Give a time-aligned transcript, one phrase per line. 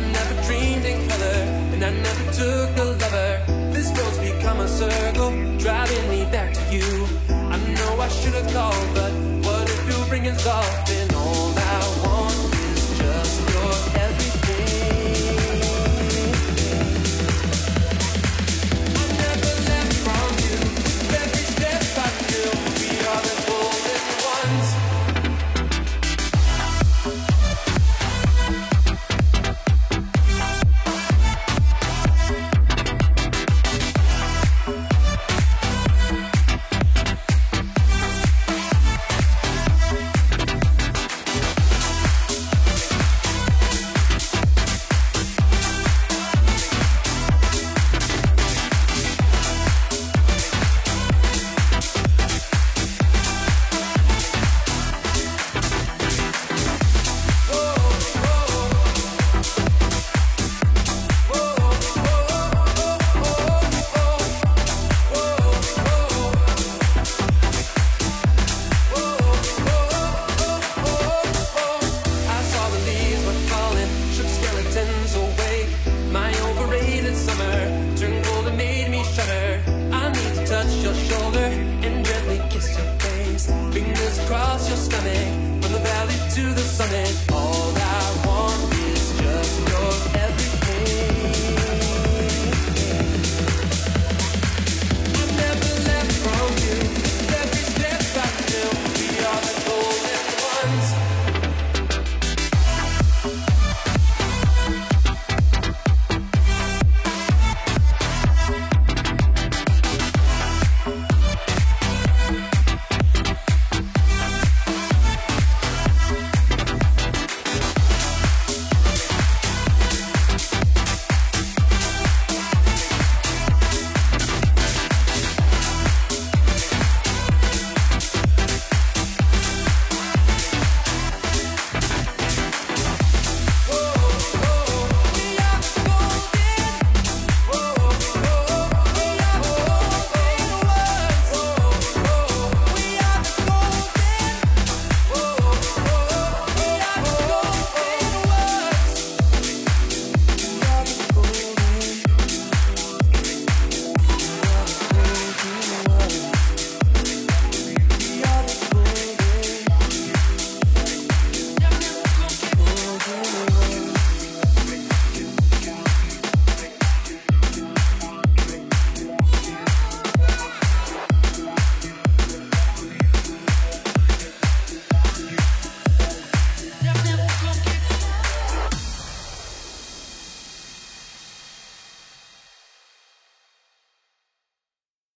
[0.00, 1.38] never dreamed in color,
[1.72, 3.30] and I never took a lover.
[3.72, 7.06] This road's become a circle, driving me back to you.
[7.28, 9.12] I know I should have called, but
[9.46, 10.90] what if you bring us off?
[86.90, 87.29] Gently